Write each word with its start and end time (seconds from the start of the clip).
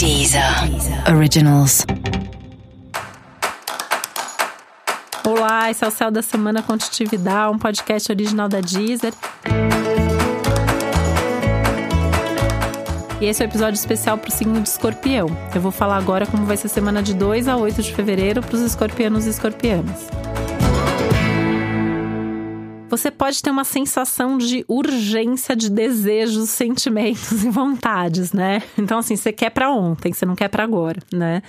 Deezer 0.00 0.42
Originals. 1.14 1.84
Olá, 5.26 5.70
esse 5.70 5.84
é 5.84 5.88
o 5.88 5.90
Céu 5.90 6.10
da 6.10 6.22
Semana 6.22 6.62
Contitividade, 6.62 7.54
um 7.54 7.58
podcast 7.58 8.10
original 8.10 8.48
da 8.48 8.62
Deezer. 8.62 9.12
E 13.20 13.26
esse 13.26 13.42
é 13.42 13.46
o 13.46 13.48
episódio 13.50 13.76
especial 13.76 14.16
para 14.16 14.30
o 14.30 14.32
signo 14.32 14.58
de 14.62 14.70
escorpião. 14.70 15.26
Eu 15.54 15.60
vou 15.60 15.70
falar 15.70 15.98
agora 15.98 16.26
como 16.26 16.46
vai 16.46 16.56
ser 16.56 16.68
a 16.68 16.70
semana 16.70 17.02
de 17.02 17.12
2 17.12 17.46
a 17.46 17.58
8 17.58 17.82
de 17.82 17.94
fevereiro 17.94 18.40
para 18.40 18.54
os 18.54 18.62
escorpianos 18.62 19.26
e 19.26 19.28
escorpianas 19.28 20.08
você 22.90 23.10
pode 23.10 23.42
ter 23.42 23.50
uma 23.50 23.64
sensação 23.64 24.36
de 24.36 24.64
urgência 24.68 25.54
de 25.54 25.70
desejos, 25.70 26.50
sentimentos 26.50 27.30
e 27.44 27.48
vontades, 27.48 28.32
né? 28.32 28.62
Então, 28.76 28.98
assim, 28.98 29.16
você 29.16 29.32
quer 29.32 29.50
para 29.50 29.70
ontem, 29.70 30.12
você 30.12 30.26
não 30.26 30.34
quer 30.34 30.48
para 30.48 30.64
agora, 30.64 31.00
né? 31.12 31.42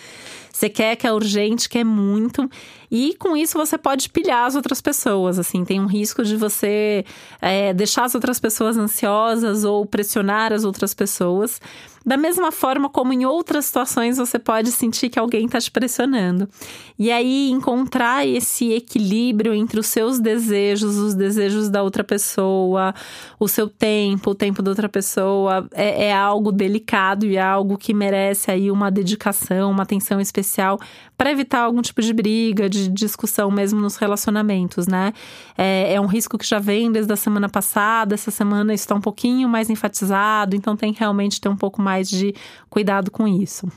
Você 0.51 0.70
quer 0.70 0.95
que 0.95 1.07
é 1.07 1.12
urgente, 1.12 1.67
quer 1.67 1.84
muito. 1.84 2.49
E 2.91 3.15
com 3.15 3.35
isso 3.35 3.57
você 3.57 3.77
pode 3.77 4.09
pilhar 4.09 4.45
as 4.45 4.53
outras 4.53 4.81
pessoas. 4.81 5.39
Assim, 5.39 5.63
tem 5.63 5.79
um 5.79 5.88
risco 5.88 6.23
de 6.23 6.35
você 6.35 7.05
é, 7.41 7.73
deixar 7.73 8.03
as 8.03 8.13
outras 8.13 8.39
pessoas 8.39 8.77
ansiosas 8.77 9.63
ou 9.63 9.85
pressionar 9.85 10.51
as 10.51 10.63
outras 10.63 10.93
pessoas. 10.93 11.59
Da 12.03 12.17
mesma 12.17 12.51
forma 12.51 12.89
como 12.89 13.13
em 13.13 13.25
outras 13.25 13.65
situações 13.65 14.17
você 14.17 14.39
pode 14.39 14.71
sentir 14.71 15.09
que 15.09 15.19
alguém 15.19 15.45
está 15.45 15.59
te 15.59 15.69
pressionando. 15.69 16.49
E 16.97 17.11
aí 17.11 17.49
encontrar 17.51 18.27
esse 18.27 18.71
equilíbrio 18.71 19.53
entre 19.53 19.79
os 19.79 19.87
seus 19.87 20.19
desejos, 20.19 20.97
os 20.97 21.13
desejos 21.13 21.69
da 21.69 21.83
outra 21.83 22.03
pessoa, 22.03 22.93
o 23.39 23.47
seu 23.47 23.67
tempo, 23.69 24.31
o 24.31 24.35
tempo 24.35 24.61
da 24.63 24.71
outra 24.71 24.89
pessoa, 24.89 25.67
é, 25.73 26.05
é 26.05 26.13
algo 26.13 26.51
delicado 26.51 27.25
e 27.25 27.37
é 27.37 27.41
algo 27.41 27.77
que 27.77 27.93
merece 27.93 28.49
aí 28.49 28.71
uma 28.71 28.89
dedicação, 28.89 29.70
uma 29.70 29.83
atenção 29.83 30.20
especial 30.20 30.79
para 31.15 31.31
evitar 31.31 31.61
algum 31.61 31.83
tipo 31.83 32.01
de 32.01 32.13
briga, 32.13 32.67
de 32.67 32.87
discussão 32.87 33.51
mesmo 33.51 33.79
nos 33.79 33.95
relacionamentos, 33.95 34.87
né? 34.87 35.13
É, 35.55 35.93
é 35.93 36.01
um 36.01 36.07
risco 36.07 36.35
que 36.35 36.48
já 36.48 36.57
vem 36.57 36.91
desde 36.91 37.13
a 37.13 37.15
semana 37.15 37.48
passada, 37.48 38.15
essa 38.15 38.31
semana 38.31 38.73
está 38.73 38.95
um 38.95 39.01
pouquinho 39.01 39.48
mais 39.48 39.70
enfatizado, 39.70 40.55
então 40.55 40.76
tem 40.76 40.91
realmente 40.91 41.39
ter 41.39 41.48
um 41.48 41.55
pouco 41.55 41.79
mais 41.79 41.90
de 41.99 42.34
cuidado 42.70 43.11
com 43.11 43.27
isso. 43.27 43.67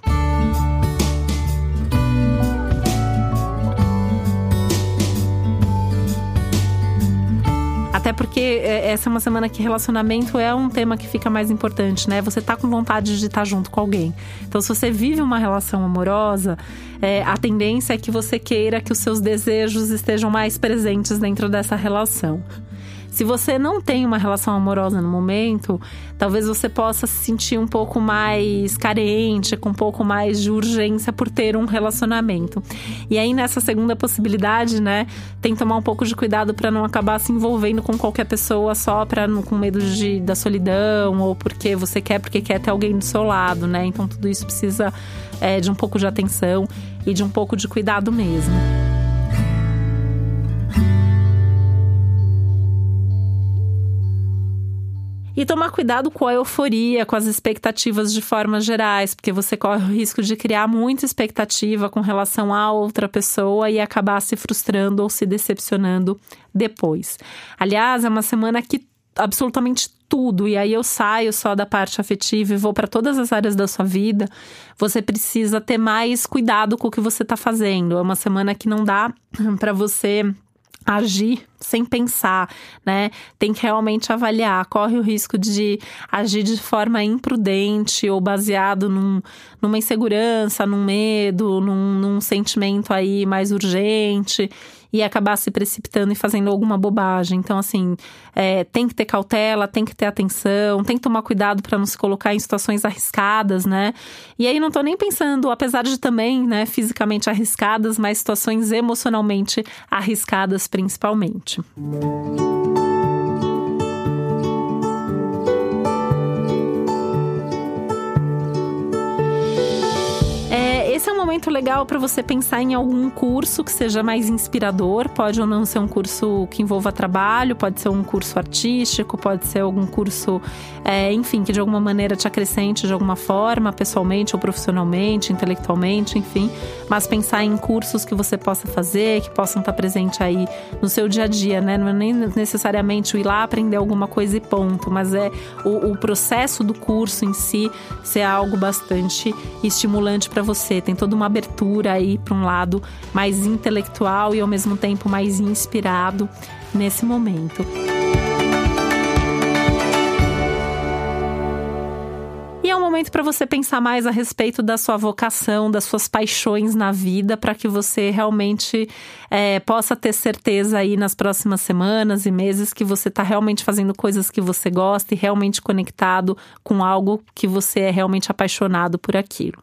Até 8.04 8.12
porque 8.12 8.38
é, 8.38 8.90
essa 8.90 9.08
é 9.08 9.10
uma 9.10 9.18
semana 9.18 9.48
que 9.48 9.62
relacionamento 9.62 10.36
é 10.36 10.54
um 10.54 10.68
tema 10.68 10.94
que 10.94 11.08
fica 11.08 11.30
mais 11.30 11.50
importante, 11.50 12.06
né? 12.06 12.20
Você 12.20 12.42
tá 12.42 12.54
com 12.54 12.68
vontade 12.68 13.18
de 13.18 13.24
estar 13.24 13.46
junto 13.46 13.70
com 13.70 13.80
alguém. 13.80 14.14
Então, 14.46 14.60
se 14.60 14.68
você 14.68 14.90
vive 14.90 15.22
uma 15.22 15.38
relação 15.38 15.82
amorosa, 15.82 16.58
é, 17.00 17.22
a 17.22 17.34
tendência 17.38 17.94
é 17.94 17.96
que 17.96 18.10
você 18.10 18.38
queira 18.38 18.82
que 18.82 18.92
os 18.92 18.98
seus 18.98 19.22
desejos 19.22 19.88
estejam 19.88 20.28
mais 20.28 20.58
presentes 20.58 21.18
dentro 21.18 21.48
dessa 21.48 21.76
relação. 21.76 22.42
Se 23.14 23.22
você 23.22 23.60
não 23.60 23.80
tem 23.80 24.04
uma 24.04 24.18
relação 24.18 24.56
amorosa 24.56 25.00
no 25.00 25.08
momento, 25.08 25.80
talvez 26.18 26.48
você 26.48 26.68
possa 26.68 27.06
se 27.06 27.26
sentir 27.26 27.56
um 27.56 27.66
pouco 27.66 28.00
mais 28.00 28.76
carente, 28.76 29.56
com 29.56 29.68
um 29.68 29.72
pouco 29.72 30.02
mais 30.02 30.42
de 30.42 30.50
urgência 30.50 31.12
por 31.12 31.30
ter 31.30 31.56
um 31.56 31.64
relacionamento. 31.64 32.60
E 33.08 33.16
aí 33.16 33.32
nessa 33.32 33.60
segunda 33.60 33.94
possibilidade, 33.94 34.82
né, 34.82 35.06
tem 35.40 35.52
que 35.52 35.60
tomar 35.60 35.76
um 35.76 35.82
pouco 35.82 36.04
de 36.04 36.16
cuidado 36.16 36.52
para 36.54 36.72
não 36.72 36.84
acabar 36.84 37.20
se 37.20 37.30
envolvendo 37.30 37.84
com 37.84 37.96
qualquer 37.96 38.24
pessoa 38.24 38.74
só 38.74 39.06
para 39.06 39.28
com 39.46 39.54
medo 39.54 39.80
de, 39.80 40.18
da 40.18 40.34
solidão 40.34 41.16
ou 41.20 41.36
porque 41.36 41.76
você 41.76 42.00
quer 42.00 42.18
porque 42.18 42.40
quer 42.40 42.58
ter 42.58 42.70
alguém 42.70 42.98
do 42.98 43.04
seu 43.04 43.22
lado, 43.22 43.68
né? 43.68 43.86
Então 43.86 44.08
tudo 44.08 44.26
isso 44.26 44.44
precisa 44.44 44.92
é, 45.40 45.60
de 45.60 45.70
um 45.70 45.74
pouco 45.76 46.00
de 46.00 46.06
atenção 46.08 46.66
e 47.06 47.14
de 47.14 47.22
um 47.22 47.28
pouco 47.28 47.56
de 47.56 47.68
cuidado 47.68 48.10
mesmo. 48.10 48.83
E 55.36 55.45
tomar 55.45 55.70
cuidado 55.70 56.11
com 56.11 56.27
a 56.27 56.34
euforia, 56.34 57.05
com 57.05 57.17
as 57.17 57.27
expectativas 57.27 58.12
de 58.12 58.22
formas 58.22 58.64
gerais, 58.64 59.14
porque 59.14 59.33
você 59.33 59.56
corre 59.56 59.83
o 59.83 59.89
risco 59.89 60.22
de 60.22 60.36
criar 60.36 60.68
muita 60.68 61.05
expectativa 61.05 61.90
com 61.90 62.00
relação 62.00 62.55
a 62.55 62.70
outra 62.70 63.08
pessoa 63.08 63.68
e 63.68 63.80
acabar 63.80 64.20
se 64.20 64.36
frustrando 64.36 65.02
ou 65.02 65.11
se 65.11 65.27
decepcionando 65.27 66.20
depois. 66.55 67.18
Aliás, 67.58 68.05
é 68.05 68.08
uma 68.08 68.22
semana 68.22 68.62
que 68.62 68.86
absolutamente 69.17 69.89
tudo, 70.08 70.46
e 70.46 70.56
aí 70.56 70.72
eu 70.72 70.83
saio 70.83 71.33
só 71.33 71.55
da 71.55 71.66
parte 71.66 72.01
afetiva 72.01 72.55
e 72.55 72.56
vou 72.56 72.72
para 72.72 72.86
todas 72.86 73.18
as 73.18 73.33
áreas 73.33 73.56
da 73.56 73.66
sua 73.66 73.84
vida, 73.84 74.28
você 74.78 75.01
precisa 75.01 75.61
ter 75.61 75.78
mais 75.78 76.27
cuidado 76.27 76.77
com 76.77 76.89
o 76.89 76.90
que 76.90 77.01
você 77.01 77.22
está 77.22 77.36
fazendo. 77.36 77.96
É 77.96 78.01
uma 78.01 78.14
semana 78.14 78.55
que 78.55 78.68
não 78.68 78.84
dá 78.84 79.12
para 79.58 79.72
você 79.72 80.33
agir 80.86 81.42
sem 81.58 81.84
pensar, 81.84 82.48
né? 82.84 83.11
Tem 83.39 83.52
que 83.52 83.62
realmente 83.62 84.12
avaliar. 84.12 84.64
Corre 84.67 84.98
o 84.98 85.02
risco 85.02 85.39
de 85.39 85.78
agir 86.12 86.42
de 86.42 86.58
forma 86.58 87.02
imprudente 87.02 88.08
ou 88.08 88.20
baseado 88.20 88.89
num, 88.89 89.22
numa 89.62 89.78
insegurança, 89.78 90.67
num 90.67 90.84
medo, 90.84 91.61
num, 91.61 91.95
num 91.95 92.20
sentimento 92.20 92.92
aí 92.92 93.24
mais 93.24 93.50
urgente 93.50 94.50
e 94.94 95.02
acabar 95.02 95.34
se 95.34 95.50
precipitando 95.50 96.12
e 96.12 96.14
fazendo 96.14 96.48
alguma 96.48 96.78
bobagem. 96.78 97.40
Então, 97.40 97.58
assim, 97.58 97.96
é, 98.32 98.62
tem 98.62 98.86
que 98.86 98.94
ter 98.94 99.05
cautela, 99.05 99.66
tem 99.66 99.84
que 99.84 99.92
ter 99.92 100.06
atenção, 100.06 100.84
tem 100.84 100.96
que 100.96 101.02
tomar 101.02 101.20
cuidado 101.22 101.64
para 101.64 101.77
não 101.77 101.84
se 101.84 101.98
colocar 101.98 102.32
em 102.32 102.38
situações 102.38 102.84
arriscadas, 102.84 103.66
né? 103.66 103.92
E 104.38 104.46
aí 104.46 104.60
não 104.60 104.70
tô 104.70 104.83
nem 104.83 104.96
pensando, 104.96 105.50
apesar 105.50 105.83
de 105.83 105.98
também, 105.98 106.46
né, 106.46 106.64
fisicamente 106.64 107.28
arriscadas, 107.28 107.98
mas 107.98 108.18
situações 108.18 108.70
emocionalmente 108.70 109.64
arriscadas 109.90 110.68
principalmente. 110.68 111.60
esse 111.66 112.93
momento 121.34 121.50
legal 121.50 121.84
para 121.84 121.98
você 121.98 122.22
pensar 122.22 122.62
em 122.62 122.74
algum 122.74 123.11
curso 123.11 123.64
que 123.64 123.72
seja 123.72 124.05
mais 124.05 124.28
inspirador. 124.28 125.08
Pode 125.08 125.40
ou 125.40 125.46
não 125.46 125.64
ser 125.64 125.80
um 125.80 125.89
curso 125.89 126.46
que 126.48 126.62
envolva 126.62 126.92
trabalho, 126.92 127.56
pode 127.56 127.80
ser 127.80 127.89
um 127.89 128.05
curso 128.05 128.38
artístico, 128.38 129.19
pode 129.19 129.44
ser 129.49 129.61
algum 129.61 129.84
curso, 129.84 130.40
é, 130.84 131.12
enfim, 131.12 131.43
que 131.43 131.52
de 131.52 131.58
alguma 131.58 131.81
maneira 131.81 132.14
te 132.14 132.28
acrescente 132.28 132.87
de 132.87 132.93
alguma 132.93 133.17
forma, 133.17 133.72
pessoalmente 133.72 134.37
ou 134.37 134.40
profissionalmente, 134.40 135.32
intelectualmente, 135.32 136.17
enfim. 136.17 136.49
Mas 136.88 137.05
pensar 137.05 137.43
em 137.43 137.56
cursos 137.56 138.05
que 138.05 138.14
você 138.14 138.38
possa 138.38 138.69
fazer, 138.69 139.20
que 139.22 139.31
possam 139.31 139.58
estar 139.58 139.72
presentes 139.72 140.20
aí 140.20 140.46
no 140.81 140.88
seu 140.88 141.08
dia 141.08 141.25
a 141.25 141.26
dia, 141.26 141.61
né? 141.61 141.76
Não 141.76 141.88
é 141.88 141.93
nem 141.93 142.12
necessariamente 142.12 143.16
ir 143.16 143.25
lá 143.25 143.43
aprender 143.43 143.76
alguma 143.76 144.06
coisa 144.06 144.37
e 144.37 144.40
ponto, 144.40 144.88
mas 144.88 145.12
é 145.12 145.32
o, 145.64 145.90
o 145.90 145.96
processo 145.96 146.62
do 146.62 146.75
curso 146.75 147.25
em 147.25 147.34
si 147.34 147.69
ser 148.05 148.22
algo 148.22 148.56
bastante 148.56 149.34
estimulante 149.64 150.31
para 150.31 150.43
você. 150.43 150.81
Tem 150.81 150.94
toda 150.94 151.16
uma 151.16 151.24
abertura 151.26 151.93
aí 151.93 152.19
para 152.19 152.35
um 152.35 152.44
lado 152.44 152.82
mais 153.12 153.46
intelectual 153.46 154.35
e 154.35 154.40
ao 154.40 154.46
mesmo 154.46 154.76
tempo 154.76 155.08
mais 155.08 155.40
inspirado 155.40 156.29
nesse 156.75 157.05
momento. 157.05 157.64
E 162.64 162.70
é 162.70 162.75
um 162.75 162.81
momento 162.81 163.12
para 163.12 163.23
você 163.23 163.44
pensar 163.44 163.79
mais 163.79 164.06
a 164.06 164.11
respeito 164.11 164.62
da 164.62 164.79
sua 164.79 164.96
vocação, 164.96 165.70
das 165.70 165.84
suas 165.84 166.08
paixões 166.08 166.75
na 166.75 166.90
vida, 166.90 167.37
para 167.37 167.55
que 167.55 167.69
você 167.69 168.08
realmente 168.08 168.88
é, 169.31 169.61
possa 169.61 169.94
ter 169.94 170.14
certeza 170.14 170.79
aí 170.79 170.96
nas 170.96 171.14
próximas 171.14 171.61
semanas 171.61 172.25
e 172.25 172.31
meses 172.31 172.73
que 172.73 172.82
você 172.82 173.11
está 173.11 173.23
realmente 173.23 173.62
fazendo 173.62 173.94
coisas 173.94 174.31
que 174.31 174.40
você 174.40 174.70
gosta 174.70 175.12
e 175.12 175.17
realmente 175.17 175.61
conectado 175.61 176.38
com 176.62 176.82
algo 176.82 177.23
que 177.34 177.46
você 177.46 177.81
é 177.81 177.90
realmente 177.90 178.31
apaixonado 178.31 178.99
por 178.99 179.14
aquilo. 179.14 179.62